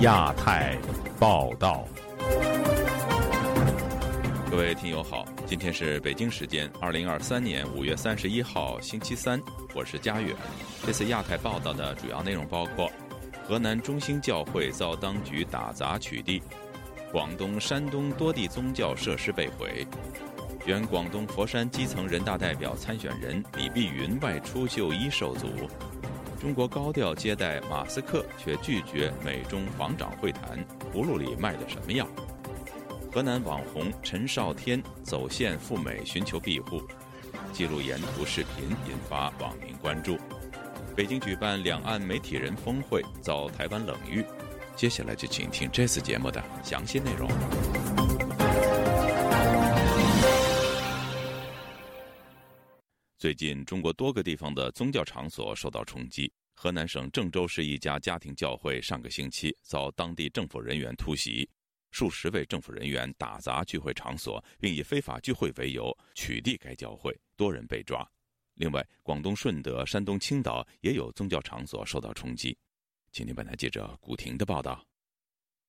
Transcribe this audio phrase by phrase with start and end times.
[0.00, 0.76] 亚太
[1.18, 1.88] 报道，
[4.50, 9.40] 各位听友好，今天是北京时间二零二三年五月三十一号星期三，
[9.74, 10.36] 我是佳远。
[10.84, 12.92] 这次亚太报道的主要内容包括：
[13.48, 16.42] 河南中兴教会遭当局打砸取缔；
[17.10, 19.86] 广东、山东多地宗教设施被毁；
[20.66, 25.46] 原广东佛山基层人大代表参选人李碧云外出就医受阻。
[26.40, 30.58] 中国高调接待马斯克，却拒绝美中防长会谈，
[30.92, 32.06] 葫芦里卖的什么药？
[33.12, 36.82] 河南网红陈少天走线赴美寻求庇护，
[37.52, 40.18] 记录沿途视频引发网民关注。
[40.94, 44.24] 北京举办两岸媒体人峰会遭台湾冷遇，
[44.74, 48.05] 接下来就请听这次节目的详细内容。
[53.18, 56.30] 最近，中国多个地方的宗教场所受到冲击。
[56.54, 61.48] 河南省郑州市一家家庭教会上个星期遭当地政府人员突袭，
[61.92, 68.06] 数十位政府人员打砸聚会场所，并以非法聚会为由取缔该教会，多人被抓。
[68.56, 72.54] 另外，广东顺德、山东青岛也有宗教场所受到冲击。
[73.12, 74.86] 请听本台记者古婷的报道。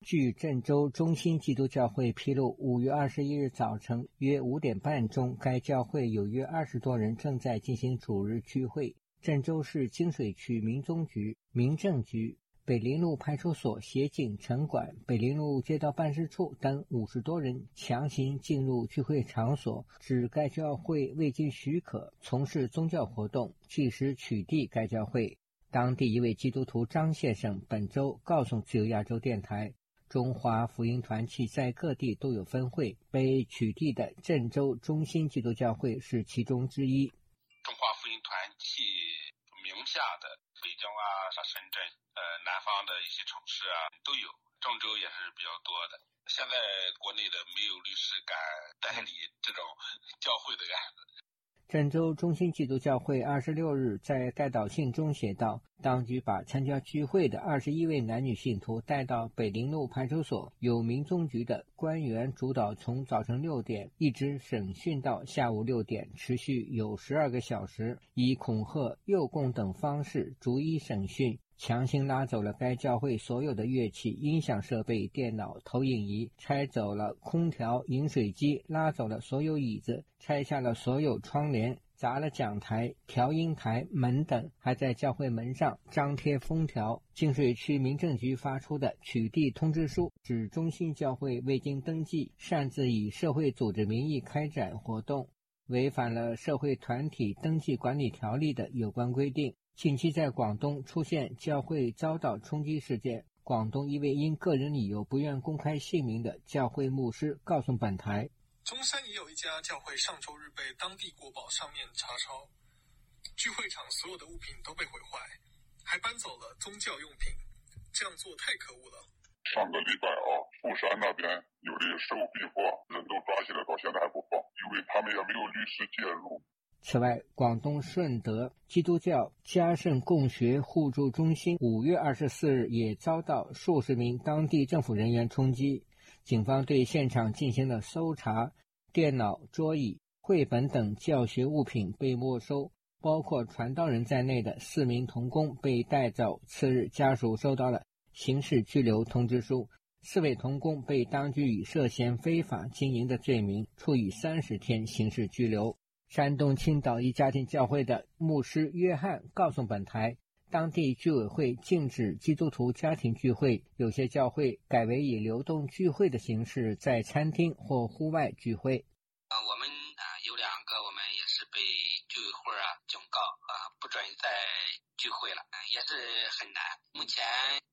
[0.01, 8.95] 据郑州中心基督教会披露，五月二十一日早晨约五点半钟，该教会有约二十多人正在进行主日聚会。
[9.21, 25.37] 郑州市金水区民宗局、民政局、北林路派出所协警城管、北林路街道办事处等五十多人强行进入聚会场所，指该教会未经许可从事宗教活动，即时取缔该教会。
[25.69, 29.73] 当地一位基督徒张先生本周告诉自由亚洲电台。
[30.09, 37.11] 中华福音团契在各地都有分会，被取缔的郑州中心基督教会是其中之一。
[37.63, 38.79] 中华福音团契
[39.67, 40.31] 名下的
[40.63, 41.83] 北京啊、啥深圳、
[42.15, 44.31] 呃南方的一些城市啊都有，
[44.63, 45.99] 郑州也是比较多的。
[46.31, 46.55] 现在
[47.03, 48.31] 国内的没有律师敢
[48.79, 49.11] 代理
[49.43, 49.59] 这种
[50.23, 51.26] 教会的案子。
[51.69, 87.01] 郑州中心基督教会二十六日在代祷信中写道：“当局把参加聚会的二十一位男女信徒带到北陵路派出所，由民宗局的官员主导，从早晨六点一直审讯到下午六点，持续有十二个小时，以恐吓、诱供等方式逐一审讯。”强行拉走了该教会所有的乐器、音响设备、电脑、投影仪，拆走了空调、饮水机，拉走了所有椅子，拆下了所有窗帘，砸了讲台、调音台、门等，还在教会门上张贴封条。
[87.15, 95.27] 净水区民政局发出的取缔通知书指，中心教会未经登记，擅自以社会组织名义开展活动，
[95.65, 99.55] 违反了社会团体登记管理条例的有关规定。
[99.77, 103.29] 近期在广东出现教会遭到冲击事件。
[103.43, 108.27] 广东一位因个人理由不愿公开姓名的教会牧师告诉本台
[108.65, 112.49] ：“中山也有一家教会上周日被当地国宝上面查抄，
[113.37, 115.21] 聚会场所有的物品都被毁坏，
[115.85, 117.29] 还搬走了宗教用品，
[117.93, 118.97] 这样做太可恶了。”
[119.53, 121.29] 上个礼拜啊，富山那边
[121.61, 126.41] 有的手批货人都抓起来，到现在还不放，因为他们也没有律师介入。
[126.89, 135.83] 此外，广东顺德基督教嘉盛共学互助中心五月二十四日也遭到数十名当地政府人员冲击，
[136.23, 138.53] 警方对现场进行了搜查，
[138.93, 142.71] 电脑、桌椅、绘本等教学物品被没收，
[143.01, 146.39] 包括传道人在内的四名童工被带走。
[146.45, 147.83] 次日，家属收到了
[148.13, 149.67] 刑事拘留通知书，
[150.03, 155.77] 四位童工被当局以涉嫌非法经营的罪名处以三十天刑事拘留。
[156.07, 160.17] 山东青岛一家庭教会的牧师约翰告诉本台，
[160.49, 168.85] 当地居委会禁止基督徒家庭聚会，有些教会改为以流动聚会的形式在餐厅或户外聚会。
[169.27, 171.59] 啊，我们啊有两个，我们也是被
[172.07, 174.29] 居委会啊警告啊，不准在
[174.97, 176.63] 聚会了，嗯也是很难。
[176.93, 177.23] 目前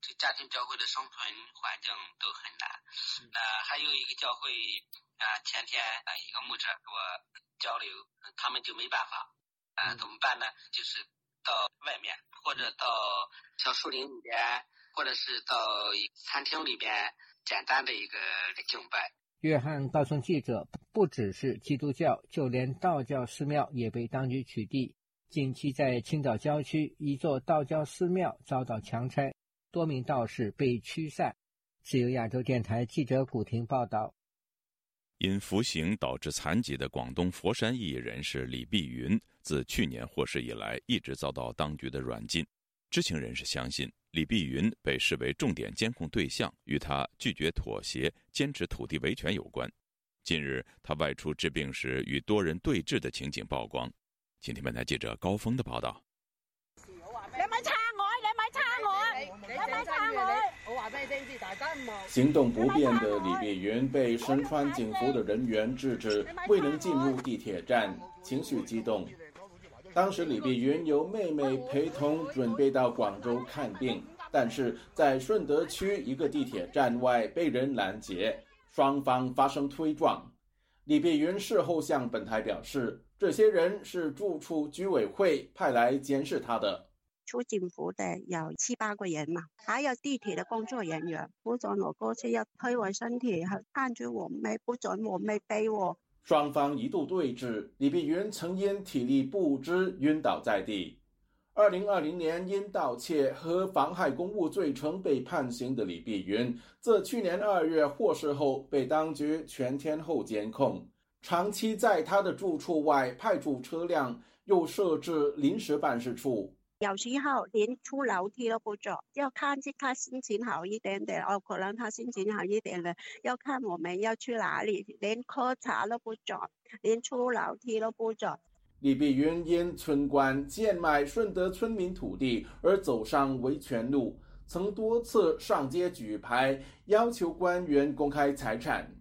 [0.01, 1.13] 这家庭教会的生存
[1.53, 2.69] 环境都很难。
[3.33, 4.49] 那还有一个教会
[5.17, 6.99] 啊，前天啊一个牧者跟我。
[7.57, 7.89] 交流，
[8.35, 9.33] 他们就没办法，
[9.75, 10.45] 啊，怎么办呢？
[10.73, 10.99] 就是
[11.41, 11.53] 到
[11.85, 12.13] 外面，
[12.43, 12.85] 或者到
[13.57, 14.37] 小树林里边，
[14.93, 15.55] 或者是到
[16.25, 16.93] 餐厅里边，
[17.45, 18.17] 简单的一个
[18.67, 19.13] 敬拜。
[19.39, 24.93] 约翰告诉记者，不只是基督教，就连道教寺庙也被当局取缔。
[25.29, 29.33] 近期在青岛郊区，一座道教寺庙遭到强拆，
[29.71, 31.35] 多名道士被驱散。
[31.83, 34.13] 自由亚洲电台记者古婷报道。
[35.17, 42.45] 因服刑导致残疾的广东佛山异人士李碧云，自去年获释以来，一直遭到当局的软禁。
[42.89, 49.69] 知情人士相信，李碧云被视为重点监控对象，与他拒绝妥协、坚持土地维权有关。
[50.23, 53.91] 近日，他外出治病时与多人对峙的情景曝光。
[54.45, 55.99] 请听本台记者高峰的报道。
[56.85, 58.93] 你咪撐我，你咪撐我，
[59.41, 60.71] 你咪撐我！
[60.71, 62.07] 我話俾你聽知，大家唔好。
[62.07, 69.09] 行动不便的李碧云被身穿警服的人员制止，未能进入地铁站，情绪激动。
[69.95, 78.39] 当时李碧云由妹妹陪同准备到广州看病，但是在顺德区一个地铁站外被人拦截，
[78.71, 80.23] 双方发生推撞。
[80.83, 86.89] 李碧云事后向本台表示，这些人是住处居委会派来监视他的。
[87.25, 95.97] 出警服的有七八个人嘛，还有地铁的工作人员不准我过去，要推我身体，看住我妹，不准我妹背我。
[96.23, 100.99] 双方一度对峙，李碧云曾因体力不支晕倒在地。
[101.53, 110.85] 二零二零年因盗窃和妨害公务罪成被判刑的李碧云，自去年二月获释后被当局全天候监控，
[111.25, 116.53] 长期在他的住处外派驻车辆，又设置临时办事处。
[116.77, 122.93] 有时候连出楼梯都不做，要看是他心情好一点点，哦，可能他心情好一点了，
[123.23, 126.47] 要看我们要去哪里，连喝茶都不做，
[126.83, 128.39] 连出楼梯都不做。
[128.81, 138.95] 李碧云因村官贱卖顺德村民土地而走上维权路，曾多次上街举牌要求官员公开财产。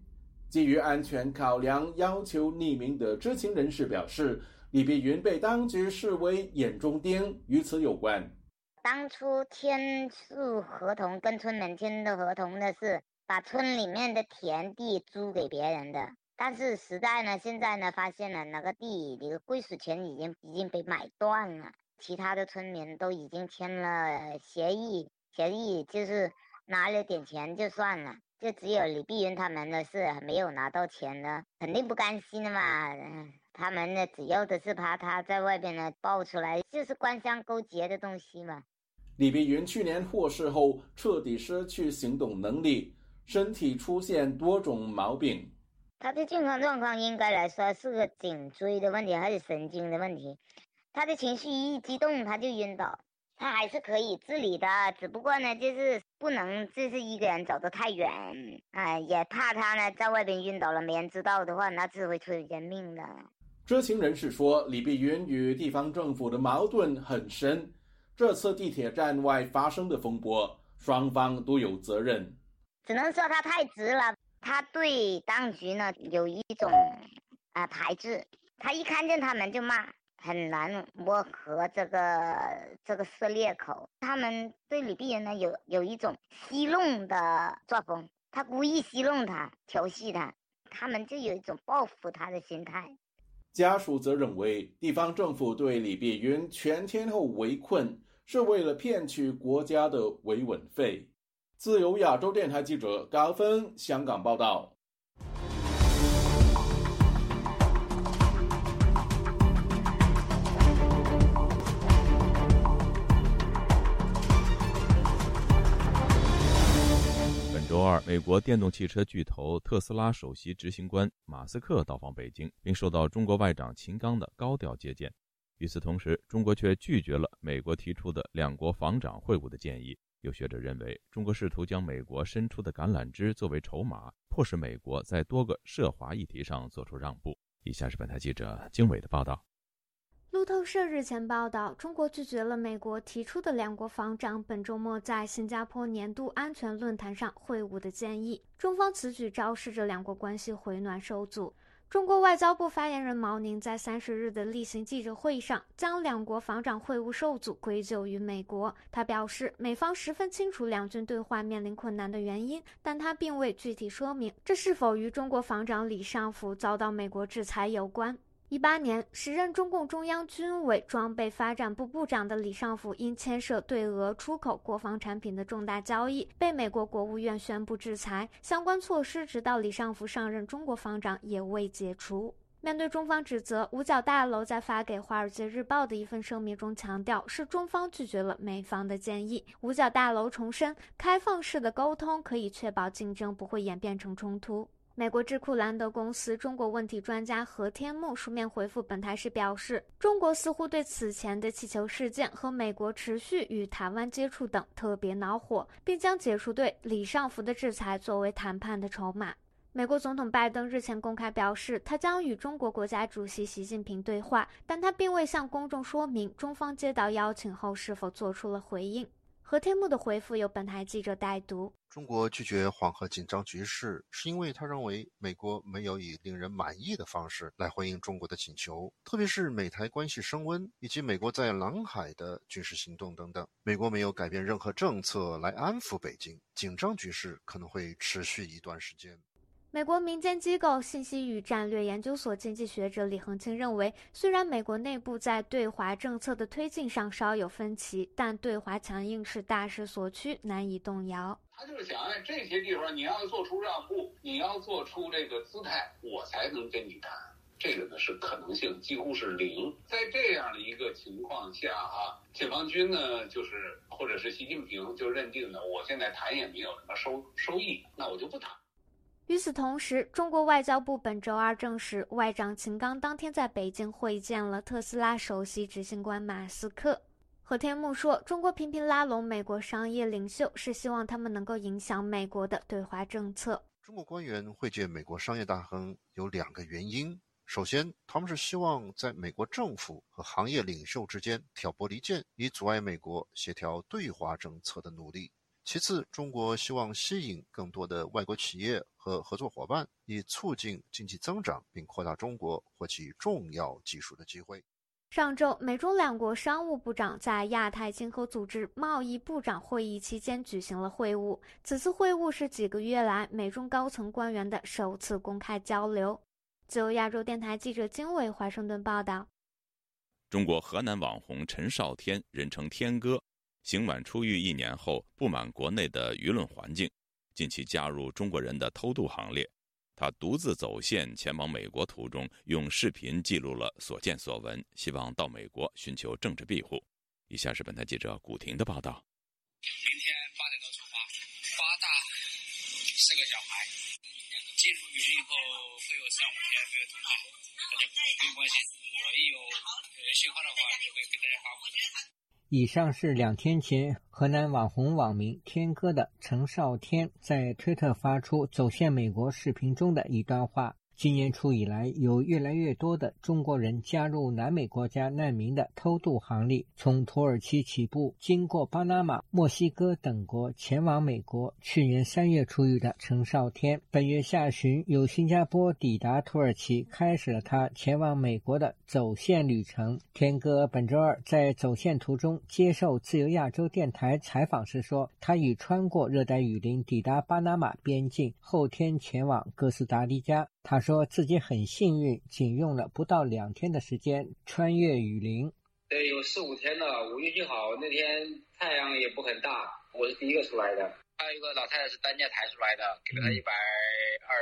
[0.54, 4.40] 基于安全考量，要求匿名的知情人士表示。
[4.70, 8.30] 李碧云被当局视为眼中钉，与此有关。
[8.80, 16.08] 当初签署合同跟村民签的合同呢，是把村里面的田地租给别人的。
[16.36, 26.30] 但是实在呢，现在呢，发现了那个地这个归属权已经已经被买断了，其他的村民都已经签了协议，协议就是
[26.66, 32.94] 拿了点钱就算了，就只有李碧云他们呢是没有拿到钱的，肯定不甘心的嘛。
[33.54, 38.62] 他们呢，主要的是怕他在外边呢爆出来，就是官商勾结的东西嘛。
[39.16, 42.94] 李碧云去年获释后，彻底失去行动能力，
[43.24, 45.50] 身体出现多种毛病。
[45.98, 50.36] 他的健康状况应该来说是个颈椎的问题，还是神经的问题。
[50.92, 52.98] 他的情绪一激动他就晕倒，
[53.44, 54.66] 他还是可以自理的，
[54.98, 58.10] 只不过呢，就是不能就是一个人走得太远，
[58.70, 63.02] 哎，也怕他呢在外边晕倒了，没人知道的话，那是会出人命的。
[63.66, 67.70] 知情人士说，李碧云与地方政府的矛盾很深。
[68.16, 72.34] 这次地铁站外发生的风波，双方都有责任。
[72.86, 76.70] 只能说他太直了，他对当局呢有一种
[77.52, 78.26] 啊排斥。
[78.56, 79.86] 他一看见他们就骂，
[80.24, 82.34] 很难磨合这个
[82.82, 83.86] 这个撕裂口。
[84.00, 86.16] 他们对李碧云呢有有一种
[86.48, 90.34] 戏弄的作风，他故意戏弄他，调戏他，
[90.70, 92.96] 他们就有一种报复他的心态。
[93.52, 101.06] 家属则认为，地方政府对李碧云全天候围困，是为了骗取国家的维稳费。
[101.58, 104.73] 自由亚洲电台记者高峰香港报道。
[118.14, 125.12] 美国电动汽车巨头特斯拉首席执行官马斯克到访北京，并受到中国外长秦刚的高调接见。
[125.58, 129.98] 与此同时，中国却拒绝了美国提出的两国防长会晤的建议。
[130.20, 137.36] 有学者认为，中国试图将美国伸出的橄榄枝作为筹码，迫使美国在多个涉华议题上做出让步。
[137.64, 139.44] 以下是本台记者经纬的报道。
[140.34, 148.42] 路透社日前报道，中国拒绝了美国提出的两国防长本周末在新加坡年度安全论坛上会晤的建议。
[148.58, 151.54] 中方此举昭示着两国关系回暖受阻。
[151.88, 158.74] 中国外交部发言人毛宁在三十日的例行记者会上，将两国防长会晤受阻归咎于美国。
[158.90, 168.18] 他表示，美方十分清楚两军对话面临困难的原因，但他并未具体说明这是否与中国防长李尚福遭到美国制裁有关。
[168.54, 178.28] 一八年，时任中共中央军委装备发展部部长的李尚福，因牵涉对俄出口国防产品的重大交易，被美国国务院宣布制裁。
[178.40, 182.32] 相关措施直到李尚福上任中国防长也未解除。
[182.60, 189.44] 面对中方指责，五角大楼在发给《华尔街日报》的一份声明中强调，是中方拒绝了美方的建议。
[189.62, 194.68] 五角大楼重申，开放式的沟通可以确保竞争不会演变成冲突。
[194.96, 209.34] 美国智库兰德公司中国问题专家何天木书面回复本台时表示，中国似乎对此前的气球事件和美国持续与台湾接触等特别恼火，并将解除对李尚福的制裁作为谈判的筹码。
[209.72, 219.04] 美国总统拜登日前公开表示，他将与中国国家主席习近平对话，但他并未向公众说明中方接到邀请后是否做出了回应。
[219.46, 221.70] 何天木的回复由本台记者代读。
[221.90, 233.46] 中国拒绝缓和紧张局势，是因为他认为美国没有以令人满意的方式来回应中国的请求，特别是美台关系升温以及美国在南海的军事行动等等。
[233.62, 239.16] 美国没有改变任何政策来安抚北京，紧张局势可能会持续一段时间。
[239.74, 251.36] 美国民间机构信息与战略研究所经济学者李恒清认为，虽然美国内部在对华政策的推进上稍有分歧，但对华强硬是大势所趋，难以动摇。
[251.56, 257.10] 他就是想，哎，这些地方你要做出让步，你要做出这个姿态，我才能跟你谈。
[257.58, 259.74] 这个呢是可能性几乎是零。
[259.88, 268.52] 在这样的一个情况下啊，解放军呢就是或者是习近平就认定了，我现在谈也没有什么收收益，那我就不谈。
[269.26, 277.00] 与此同时，中国外交部本周二证实，外长秦刚当天在北京会见了特斯拉首席执行官马斯克。
[277.42, 295.32] 何天木说：“中国频频拉拢美国商业领袖，是希望他们能够影响美国的对华政策。”中国官员会见美国商业大亨有两个原因：首先，他们是希望在美国政府和行业领袖之间挑拨离间，以阻碍美国协调对华政策的努力。
[295.64, 304.62] 其次，中国希望吸引更多的外国企业和合作伙伴，以促进经济增长，并扩大中国获取重要技术的机会。
[305.08, 311.40] 上周，美中两国商务部长在亚太经合组织贸易部长会议期间举行了会晤。
[311.62, 316.20] 此次会晤是几个月来美中高层官员的首次公开交流。
[316.66, 319.26] 自由亚洲电台记者经纬华盛顿报道。
[320.28, 323.22] 中国河南网红陈少天，人称“天哥”。
[323.64, 326.88] 刑满出狱一年后，不满国内的舆论环境，
[327.34, 329.48] 近期加入中国人的偷渡行列。
[329.96, 336.76] 他独自走线前往美国途中，用视频记录了所见所闻，希望到美国寻求政治庇护。
[337.28, 339.02] 以下是本台记者古婷的报道：
[339.62, 340.98] 明天八点多出发，
[341.56, 341.88] 八大
[343.00, 343.64] 四个小孩
[344.60, 345.32] 进入雨林以后
[345.80, 347.16] 会有三五天没有动态，
[347.56, 348.60] 大家不用关心。
[348.92, 349.40] 我一有
[350.12, 352.13] 信号的话，就会给大家发布。
[352.56, 360.76] 以上是两天前河南网红网名“天哥”的陈少天在推特发出走向美国视频中的一段话。
[360.96, 371.52] 今年初以来，有越来越多的中国人加入南美国家难民的偷渡行列，从土耳其起步，经过巴拿马、墨西哥等国前往美国。
[371.60, 379.98] 去年三月出狱的陈少天，本月下旬由新加坡抵达土耳其，开始了他前往美国的走线旅程。
[380.12, 390.48] 天哥本周二在走线途中接受自由亚洲电台采访时说，他已穿过热带雨林，抵达巴拿马边境，后天前往哥斯达黎加。
[390.66, 395.52] 他说自己很幸运，仅用了不到两天的时间穿越雨林。
[395.90, 397.04] 对，有四五天了。
[397.04, 400.90] 我运气好，那天太阳也不很大，我是第一个出来的。
[401.18, 404.32] 还有一个老太太是担架抬出来的，给了她一百二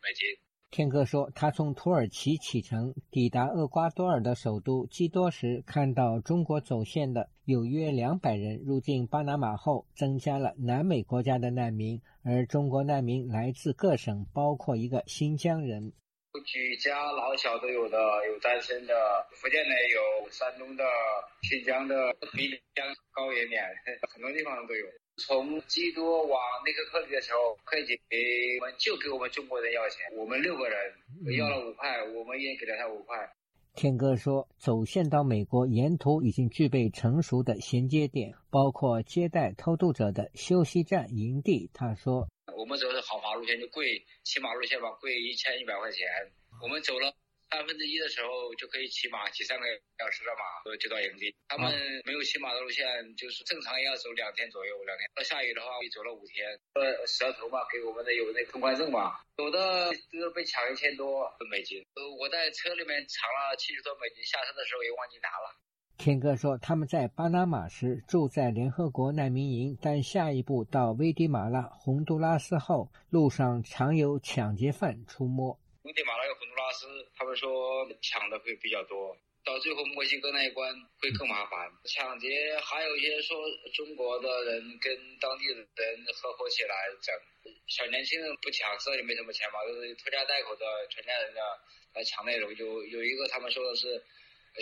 [0.00, 0.38] 美金。
[0.72, 15.92] 天哥说，他从土耳其启程，抵达厄瓜多尔的首都基多时，看到中国走线的有约两百人入境巴拿马后，增加了南美国家的难民，而中国难民来自各省，包括一个新疆人。
[16.46, 17.98] 举家老小都有的，
[18.32, 18.94] 有单身的，
[19.36, 20.82] 福建的有，山东的，
[21.42, 21.94] 新疆的，
[22.32, 23.62] 比江高原点，
[24.08, 24.86] 很多地方都有。
[25.16, 28.00] 从基多往那个克里的时候，会计
[28.60, 30.06] 我们就给我们中国人要钱。
[30.16, 30.78] 我们六个人
[31.36, 33.16] 要了五块，我们也给了他五块。
[33.74, 41.70] 天哥说，走线到美国沿途已经具备成熟的衔接点，包括接待偷渡者的休息站、营地。
[41.72, 46.06] 他说，我们走的豪华路线就贵，骑马路线吧，贵一千一百块钱。
[46.62, 47.14] 我们走了。
[47.52, 49.66] 三分之一的时候就可以骑马，骑三个
[50.00, 51.28] 小时的马就到营地。
[51.48, 51.68] 他们
[52.06, 52.82] 没有骑马的路线，
[53.14, 55.04] 就是正常要走两天左右，两天。
[55.14, 56.48] 到下雨的话，我走了五天。
[56.72, 61.84] 呃，蛇头嘛，给我们的有那个通关证嘛，有的都被抢一千多美金。
[61.92, 65.52] 呃，我在车里面藏了七十多美金，下车的时候也忘记拿了。
[65.98, 75.60] 天哥说，他们在巴拿马时住在联合国难民营，但下一步到危地马拉、洪都拉斯后，路上常有抢劫犯出没。
[75.82, 76.86] 危地马拉有洪都拉斯，
[77.16, 77.50] 他们说
[78.00, 79.16] 抢的会比较多。
[79.44, 81.68] 到最后墨西哥那一关会更麻烦。
[81.84, 83.36] 抢劫还有一些说
[83.74, 86.70] 中国的人跟当地的人合伙起来
[87.02, 87.12] 整，
[87.66, 91.40] 小年轻人不抢，自己没什么钱嘛，都是拖家带口的全家人的
[91.94, 92.54] 来抢那种。
[92.54, 94.00] 有有一个他们说的是，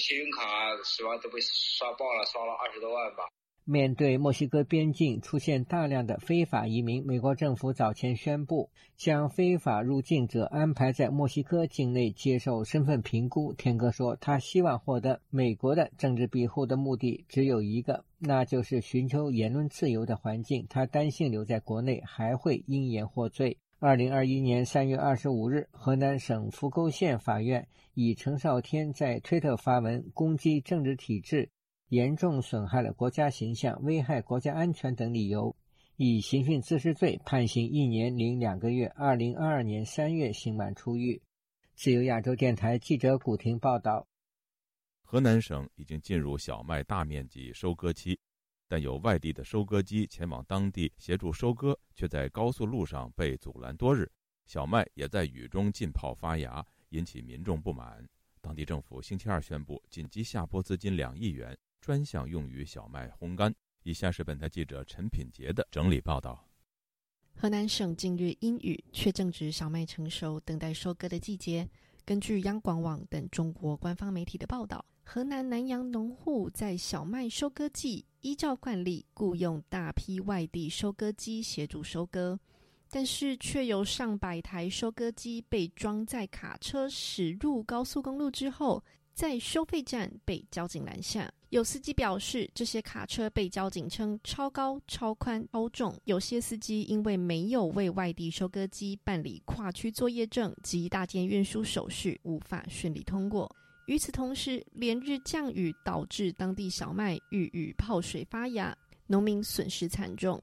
[0.00, 3.29] 信用卡十万都被刷爆了，刷了二十多万吧。
[3.64, 13.52] 面对墨西哥边境出现大量的非法移民，美国政府早前宣布将非法入境者安排在墨西哥境内接受身份评估。
[13.52, 20.67] 天哥说，他希望获得美国的政治庇护的目的只有一个，那就是寻求言论自由的环境。
[20.69, 23.57] 他担心留在国内还会因言获罪。
[23.79, 31.49] 二零二一年三月二十五日，河南省扶沟县法院以陈少天在推特发文攻击政治体制。
[31.90, 35.56] 严重损害了国家形象、危害国家安全等理由，
[35.97, 38.87] 以刑讯滋事罪判刑一年零两个月。
[38.94, 41.20] 二零二二年三月刑满出狱。
[41.75, 44.06] 自由亚洲电台记者古婷报道：
[45.02, 48.16] 河南省已经进入小麦大面积收割期，
[48.68, 54.09] 但有外地的收割机前往当地协助收割，却在高速路上被阻拦多日，
[54.47, 58.09] 小麦也在雨中浸泡发芽，引起民众不满。
[58.40, 61.59] 当地政府星期二宣布紧急下拨资金两亿元。
[61.81, 63.55] 专项用于小麦烘干。
[63.83, 66.47] 以下是本台记者陈品杰的整理报道：
[67.35, 71.67] 河南省近日阴雨，却正值小麦成熟、等待收割的季节。
[72.05, 82.39] 根据央广网等中国官方媒体的报道，河南南阳农户在小麦收割季依照惯例雇佣大批外地收割机协助收割，
[82.91, 88.85] 但是却有上百台收割机被装在卡车驶入高速公路之后。
[89.21, 95.95] 在收费站被交警拦下，有司机表示，这些卡车被交警称超高、超宽、超重。
[96.05, 103.55] 有些司机因为没有为外地收割机办理跨区作业证及大件运输手续，无法顺利通过。
[103.85, 108.75] 与此同时，连日降雨导致当地小麦遇雨泡水发芽，
[109.07, 110.43] 农民损失惨重。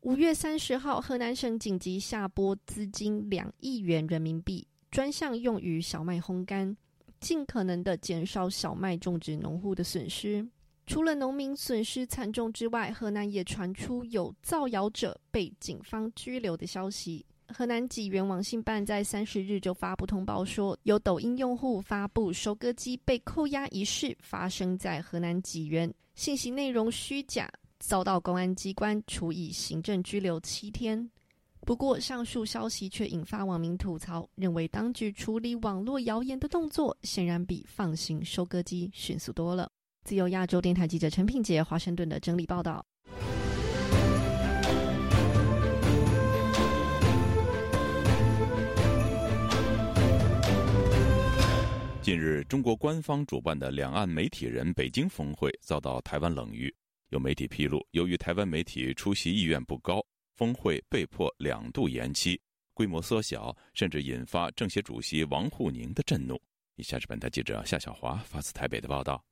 [0.00, 6.74] 五月三十号，河南省紧急下拨资金两亿元人民币，专项用于小麦烘干。
[7.24, 10.46] 尽可能的减少小麦种植农户的损失。
[10.86, 17.24] 除了农民损失惨重之外，河南也传出有造谣者被警方拘留的消息。
[17.48, 31.10] 河南济源网信办在三十日就发布通报说，有抖音用户发布收割机被扣押一事发生在河南济源，信息内容虚假，遭到公安机关处以行政拘留七天。
[31.66, 39.70] 不过，上述消息却引发网民吐槽，认为当局处理网络谣言的动作显然比放行收割机迅速多了。
[40.04, 42.84] 自由亚洲电台记者陈品杰华盛顿的整理报道。
[52.02, 56.70] 近日，中国官方主办的两岸媒体人北京峰会遭到台湾冷遇，
[57.08, 60.04] 有媒体披露，由于台湾媒体出席意愿不高。
[60.34, 62.40] 峰会被迫两度延期，
[62.72, 66.40] 规模缩小，甚至引发政协主席王沪宁的震怒。
[66.76, 69.22] 以下是本台记者夏小华发自台北的报道。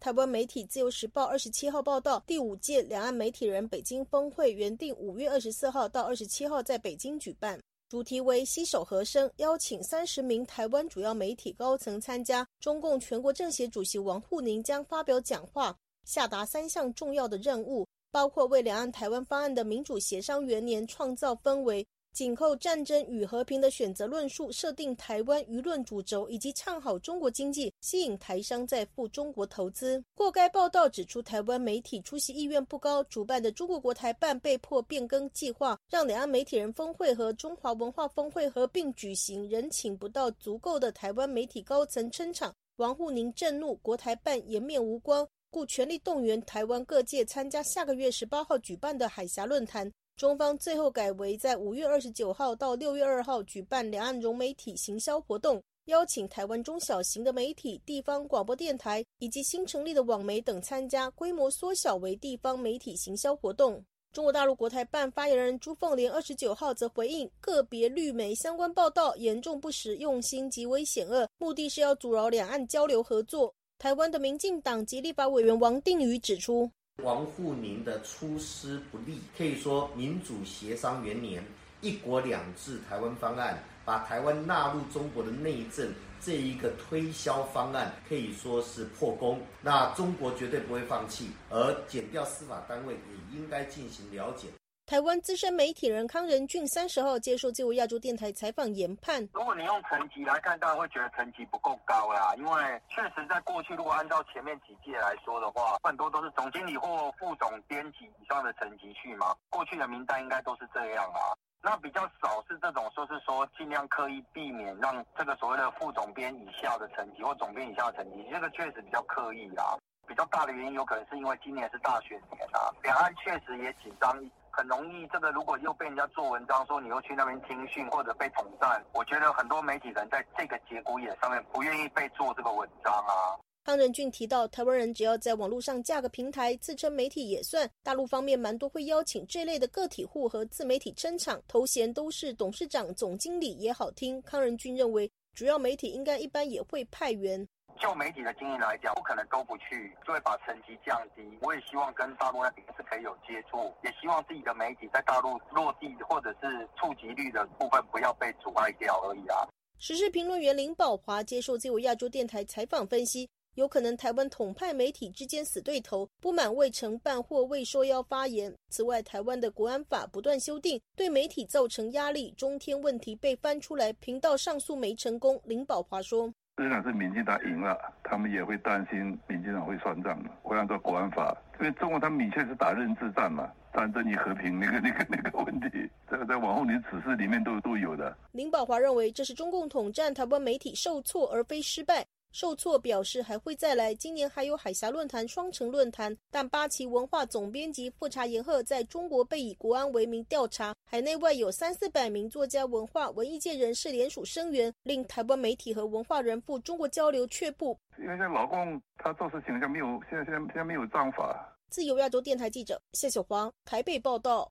[0.00, 12.46] 台湾媒体《自由时报》二十七号报道，第五届两岸媒体人北京峰会原定五月二十四号到二十七号在北京举办，主题为“携手和声”，邀请三十名台湾主要媒体高层参加。
[12.60, 17.86] 中共全国政协主席王沪宁将发表讲话，下达三项重要的任务。
[18.12, 30.02] 包括为两岸台湾方案的民主协商元年创造氛围，紧扣战争与和平的选择论述，设定台湾舆论主轴，以及唱好中国经济，吸引台商在赴中国投资。
[30.12, 42.52] 过该报道指出，台湾媒体出席意愿不高，主办的中国国台办被迫变更计划，让两岸媒体人峰会和中华文化峰会合并举行，仍请不到足够的台湾媒体高层撑场。
[42.76, 45.28] 王沪宁震怒，国台办颜面无光。
[45.50, 49.90] 故全力动员台湾各界参加下个月十八号举办的海峡论坛。
[50.16, 63.82] 中方最后改为在五月二十九号到六月二号举办两岸融媒体行销活动，邀请台湾中小型的媒体、地方广播电台以及新成立的网媒等参加，规模缩小为地方媒体行销活动。
[64.12, 73.54] 中国大陆国台办发言人朱凤莲二十九号则回应个别绿媒相关报道严重不实，用心极为险恶，目的是要阻挠两岸交流合作。
[73.80, 76.70] 台湾的民进党及立法委员王定宇指出，
[77.02, 81.42] 王沪宁的出师不利，可以说民主协商元年、
[81.80, 85.90] 一国两制台湾方案，把台湾纳入中国的内政
[86.20, 89.40] 这一个推销方案，可以说是破功。
[89.62, 94.48] 那中国绝对不会放弃，而减掉司法单位也应该进行了解。
[94.90, 109.32] 台湾资深媒体人康仁俊三十号接受自由亚洲电台采访研判：如果你用层级来看，当然会觉得层级不够高啦，因为确实在过去，如果按照前面几届来说的话，很多都是总经理或副总编辑以上的层级去嘛。
[109.48, 111.22] 过去的名单应该都是这样啊。
[111.62, 119.78] 那比较少是这种，说是说尽量刻意避免让这个所谓的副总编以下的层级或总编以下的层级，这个确实比较刻意啊。
[120.08, 124.28] 比较大的原因有可能是因为今年是大选年啊，两岸确实也紧张一。
[124.50, 133.38] 很容易，这个如果又被人家做文章说你又去那边听训或者被统战，我觉得很多媒体人在这个节骨眼上面不愿意被做这个文章啊。
[133.62, 137.68] 康仁俊提到，台湾人只要在网络上架个平台，自称媒体也算。
[137.82, 144.20] 大陆方面蛮多会邀请这类的个体户和自媒体撑场，头衔都是董事长、总经理也好听。
[144.22, 147.46] 康仁俊认为，主要媒体应该一般也会派员。
[147.80, 151.22] 就媒体的经营来讲，不可能都不去，就会把成绩降低。
[151.40, 159.48] 我也希望跟大陆那边是可以有接触，也希望自己的媒体在大陆落地或者是触及率的部分不要被阻碍掉而已啊。
[159.78, 168.54] 时事评论员林宝华接受自由亚洲电台采访分析，有可能台湾统派媒体之间死对头，不满未承办或未受邀发言。
[168.68, 172.30] 此外，台湾的国安法不断修订，对媒体造成压力。
[172.32, 175.40] 中天问题被翻出来，频道上诉没成功。
[175.44, 176.30] 林宝华说。
[176.60, 188.14] 仍然是民进党赢了，他们也会担心民进党会算账的，会按照国安法，因为中国他们明确是打认知战嘛，战争与和平那个那个那个问题，这个在往后年指示里面都都有的。
[188.32, 192.04] 林宝华认为，这是中共统战台湾媒体受挫，而非失败。
[192.32, 196.16] 受挫表示还会再来，今年还有海峡论坛、双城论坛。
[196.30, 207.76] 但八旗文化总编辑富察延鹤在中国被以国安为名调查，海内外有三四百名作家、文化文艺界人士联署声援，令台湾媒体和文化人赴中国交流却步。
[207.98, 211.56] 因为像老公他做事情像没有，现在现在现在没有章法。
[211.68, 214.50] 自由亚洲电台记者谢小黄台北报道。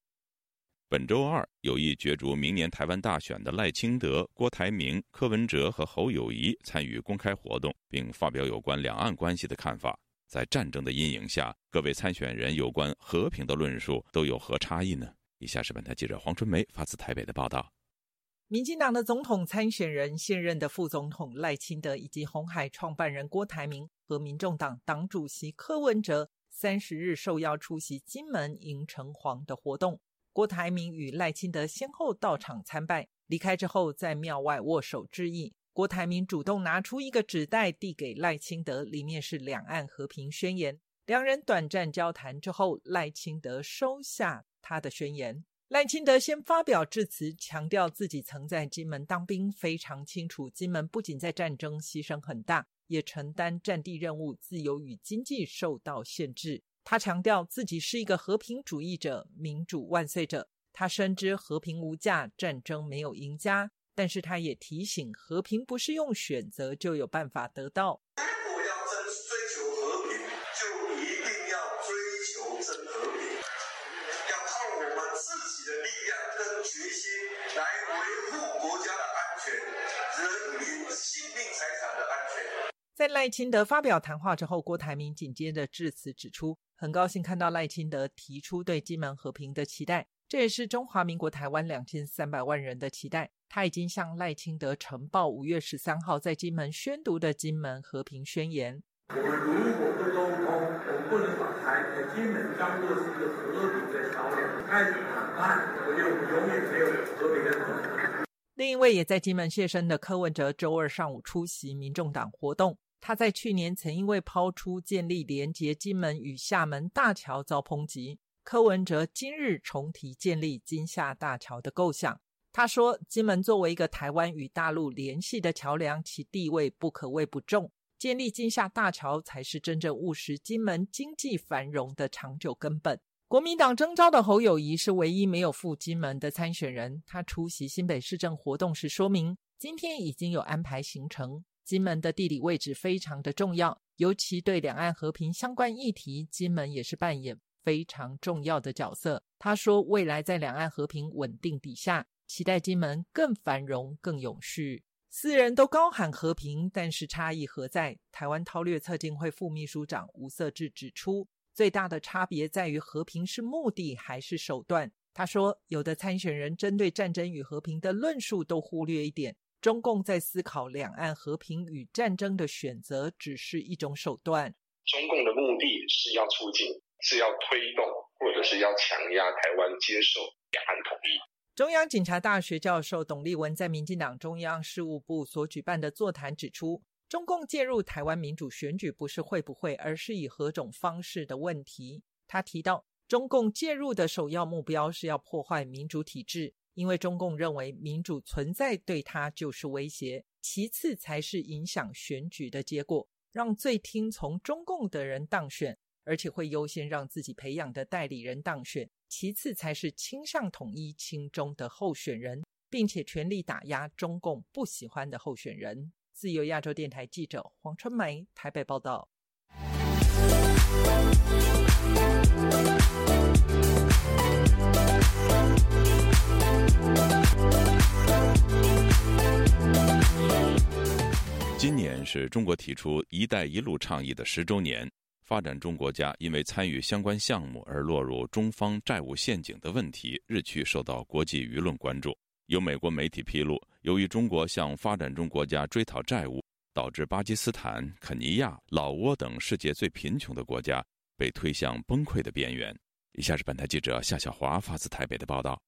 [0.91, 9.95] 本周二，有意角逐明年台湾大选的赖清德、郭台铭、柯文哲和侯友谊参与公开活动，并发表有关两岸关系的看法。
[10.25, 15.13] 在战争的阴影下，各位参选人有关和平的论述都有何差异呢？
[15.37, 17.71] 以下是本台记者黄春梅发自台北的报道。
[18.47, 30.01] 民进党的总统参选人、现任的副总统赖清德，以及红海创办人郭台铭和民众党党主席柯文哲，三十日受邀出席金门迎城隍的活动。
[30.39, 35.53] 郭台铭与赖清德先后到场参拜，离开之后在庙外握手致意。
[35.73, 40.79] 郭台铭主动拿出一个纸袋递给赖清德，里面是两岸和平宣言。
[41.05, 45.43] 两人短暂交谈之后，赖清德收下他的宣言。
[45.67, 56.63] 赖清德先发表致辞，强调自己曾在金门当兵，非常清楚金门不仅在战争牺牲很大，也承担战地任务，自由与经济受到限制。
[56.89, 60.49] 他强调自己是一个和平主义者，民主万岁者。
[60.73, 68.01] 他深知和平无价，战争没有赢家，但是他也提醒，和平不是用选择就有办法得到。
[68.17, 70.17] 如果要真追求和平，
[70.57, 70.65] 就
[70.97, 71.93] 一定要追
[72.25, 77.05] 求真和平，要靠我们自己的力量跟决心
[77.53, 77.93] 来维
[78.33, 80.25] 护国家的安全，人
[80.57, 82.73] 民性命财产的安全。
[82.95, 86.57] 在赖清德发表谈话之后，郭台铭紧接着致辞指出。
[86.81, 93.29] 很高兴看到赖清德提出对金门和平的期待，这也是中华民国台湾两千三百万人的期待。
[93.49, 98.77] 他已经向赖清德呈报五月十三号在金门宣读的《金门和平宣言》。
[99.09, 101.83] 我们如果不沟通，我们不能把台
[102.15, 106.85] 金门当作是一个和平的桥梁，开始谈判，我就永远没有
[107.17, 108.25] 和平的可能。
[108.55, 112.77] 另一位也在金门现身的柯文哲，周二上午出席民众党活动。
[113.01, 118.19] 他在去年曾因为抛出建立连接金门与厦门大桥遭抨击。
[118.43, 122.19] 柯文哲今日重提建立金厦大桥的构想。
[122.51, 127.71] 他说：“金门作为一个台湾与大陆联系的桥梁，其地位不可谓不重。
[127.99, 137.03] 建立金厦大桥才是真正务实金门经济繁荣的长久根本。”国民党征召的侯友谊是唯一没有赴金门的参选人。
[137.05, 141.45] 他出席新北市政活动时说明，今天已经有安排行程。
[141.69, 149.23] 金门的地理位置非常的重要，尤其对两岸和平相关议题，金门也是扮演非常重要的角色。
[149.37, 154.83] 他说，未来在两岸和平稳定底下，期待金门更繁荣、更永续。
[155.11, 157.99] 四人都高喊和平，但是差异何在？
[158.11, 164.91] 台湾韬略策进会副秘书长吴色志指出，最大的差别在于和平是目的还是手段。
[165.13, 169.35] 他说，有的参选人针对战争与和平的论述都忽略一点。
[169.61, 174.55] 中共在思考两岸和平与战争的选择，只是一种手段。
[174.85, 176.67] 中共的目的是要促进，
[177.01, 177.85] 是要推动
[178.17, 181.19] 或者是要强压台湾接受两岸统一。
[181.55, 192.01] 中央警察大学教授董立文在民进党中央事务部所举办的座谈指出，中共介入台湾民主选举不是会不会，而是以何种方式的问题。
[192.29, 208.89] 他提到，中共介入的首要目标是要破坏民主体制，因为中共认为民主存在对他就是威胁；其次才是影响选举的结果，让最听从中共的人当选，而且会优先让自己培养的代理人当选。
[209.07, 215.91] 其次才是倾向统一亲中的候选人，并且全力打压中共不喜欢的候选人。
[216.13, 219.09] 自由亚洲电台记者黄春梅台北报道。
[232.11, 234.89] 是中国提出“一带一路”倡议的十周年。
[235.21, 242.17] 发展中国家因为参与相关项目而落入中方债务陷阱的问题，日趋受到国际舆论关注。
[242.47, 246.43] 有美国媒体披露，由于中国向发展中国家追讨债务，
[246.73, 250.83] 导致巴基斯坦、肯尼亚、老挝等世界最贫穷的国家
[251.15, 252.75] 被推向崩溃的边缘。
[253.13, 255.61] 以下是本台记者夏小华发自台北的报道。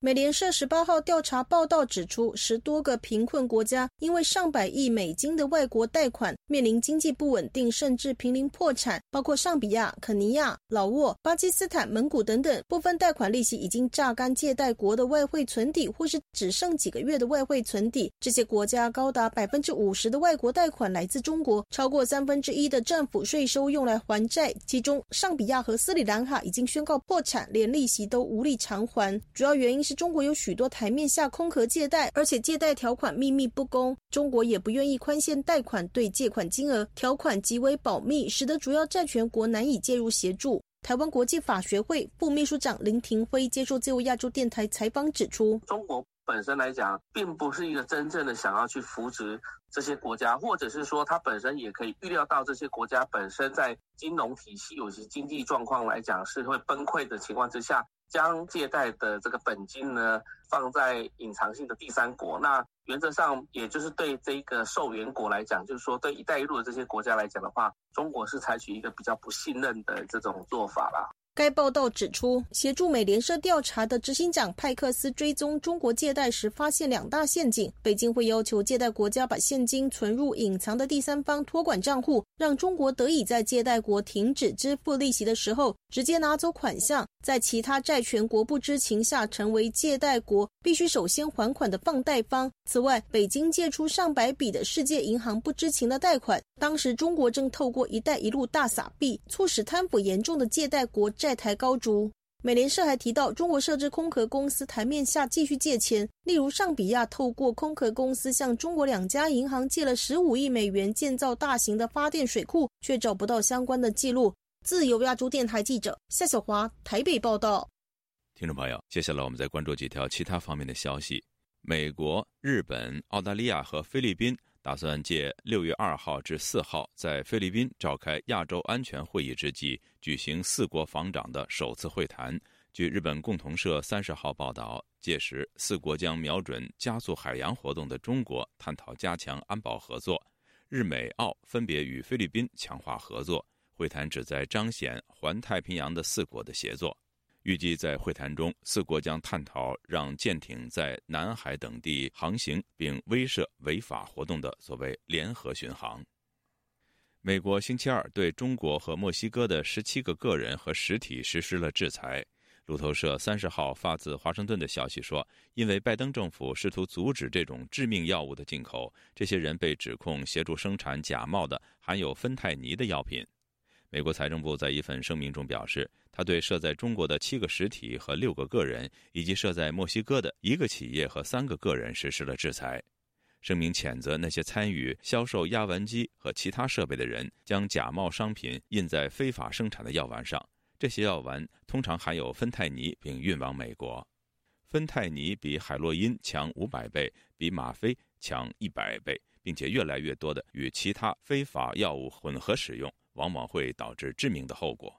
[0.00, 9.02] 美联社十八号调查报道指出，十多个贫困国家因为上百亿美金的外国贷款，面临经济不稳定，甚至濒临破产。
[9.10, 12.62] 包括上比亚、肯尼亚、老挝、巴基斯坦、蒙古等等。
[12.68, 18.08] 部分贷款利息已经榨干借贷国的外汇存底，或是只剩几个月的外汇存底。
[18.20, 24.54] 这些国家高达百分之五十的外国贷款来自中国，超过三分之一的政府税收用来还债。
[24.64, 29.20] 其中，上比亚和斯里兰卡已经宣告破产，连利息都无力偿还。
[29.34, 29.87] 主要原因。
[29.88, 40.62] 是中国有许多台面下空壳借贷，而且借贷条款秘密不公，中国也不愿意宽限贷款对借款金额，条款极为保密，使得主要债权国难以介入协助。
[40.82, 57.82] 台湾国际法学会副秘书长林廷辉接受自由亚洲电台采访指出，中国本身来讲，并不是一个真正的想要去扶植这些国家，或者是说，它本身也可以预料到这些国家本身在金融体系有些经济状况来讲是会崩溃的情况之下。
[58.08, 71.08] 将借贷的这个本金呢放在隐藏性的第三国，那原则上也就是对这个受援国来讲，就是说对“一带一路”的这些国家来讲的话，中国是采取一个比较不信任的这种做法啦。
[71.38, 77.72] 该报道指出，协助美联社调查的执行长派克斯追踪中国借贷时，发现两大陷阱。
[77.80, 92.50] 北京会要求借贷国家把现金存入隐藏的第三方托管账户，让中国得以在借贷国停止支付利息的时候，直接拿走款项，在其他债权国不知情下，成为借贷国必须首先还款的放贷方。
[92.68, 101.27] 此外，北京借出上百笔的世界银行不知情的贷款，当时中国正透过“一带一路”大撒币，促使贪腐严重的借贷国债。
[101.28, 102.10] 债台高筑。
[102.42, 114.32] 美联社还提到，中国设置空壳公司台面下继续借钱，例如上比亚透过空壳公司向中国两家银行借了十五亿美元建造大型的发电水库，却找不到相关的记录。
[114.64, 117.68] 自由亚洲电台记者夏小华台北报道。
[118.34, 121.22] 听众朋友，接下来我们再关注几条其他方面的消息。
[121.60, 124.34] 美国、日本、澳大利亚和菲律宾。
[124.68, 132.38] 打算借六月二号至四号在菲律宾召开亚洲安全会议之际举行四国防长的首次会谈。
[132.74, 140.22] 据日本共同社三十号报道，届时四国将瞄准加速海洋活动的中国，探讨加强安保合作。
[140.68, 143.42] 日美澳分别与菲律宾强化合作。
[143.72, 146.94] 会谈旨在彰显环太平洋的四国的协作。
[147.44, 156.04] 预计在会谈中，四国将探讨让舰艇在南海等地航行并威慑违法活动的所谓联合巡航。
[157.20, 162.24] 美国星期二对中国和墨西哥的十七个个人和实体实施了制裁。
[162.66, 173.24] 路透社三十号发自华盛顿的消息说，因为拜登政府试图阻止这种致命药物的进口，这些人被指控协助生产假冒的含有芬太尼的药品。
[173.88, 175.90] 美国财政部在一份声明中表示。
[176.18, 182.82] 他对设在中国的七个实体和六个个人，以及设在墨西哥的一个企业和三个个人实施了制裁。
[183.40, 190.44] 声明谴责那些参与销售压丸机和其他设备的人，将假冒商品印在非法生产的药丸上。
[190.76, 194.04] 这些药丸通常含有芬太尼，并运往美国。
[194.66, 204.92] 芬太尼比海洛因强五百倍，比吗啡强一百倍，并且越来越多的与其他非法药物混合使用，往往会导致致命的后果。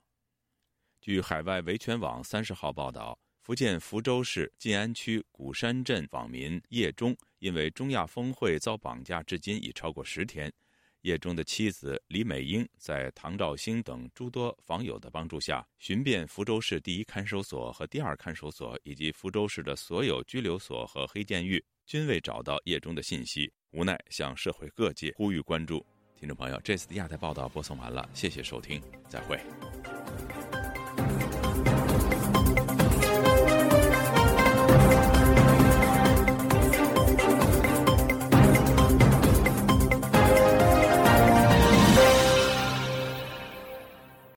[1.02, 10.52] 据海外维权网三十号报道，福建福州市晋安区古山镇网民叶忠因为中亚峰会遭绑架，至今已超过十天。
[11.04, 25.86] 叶中的妻子李美英在唐兆兴等诸多访友的帮助下，寻遍福州市第一看守所和第二看守所，以及福州市的所有拘留所和黑监狱，均未找到叶中的信息，无奈向社会各界呼吁关注。
[26.18, 29.40] 听众朋友，这次的亚太报道播送完了，谢谢收听，再会。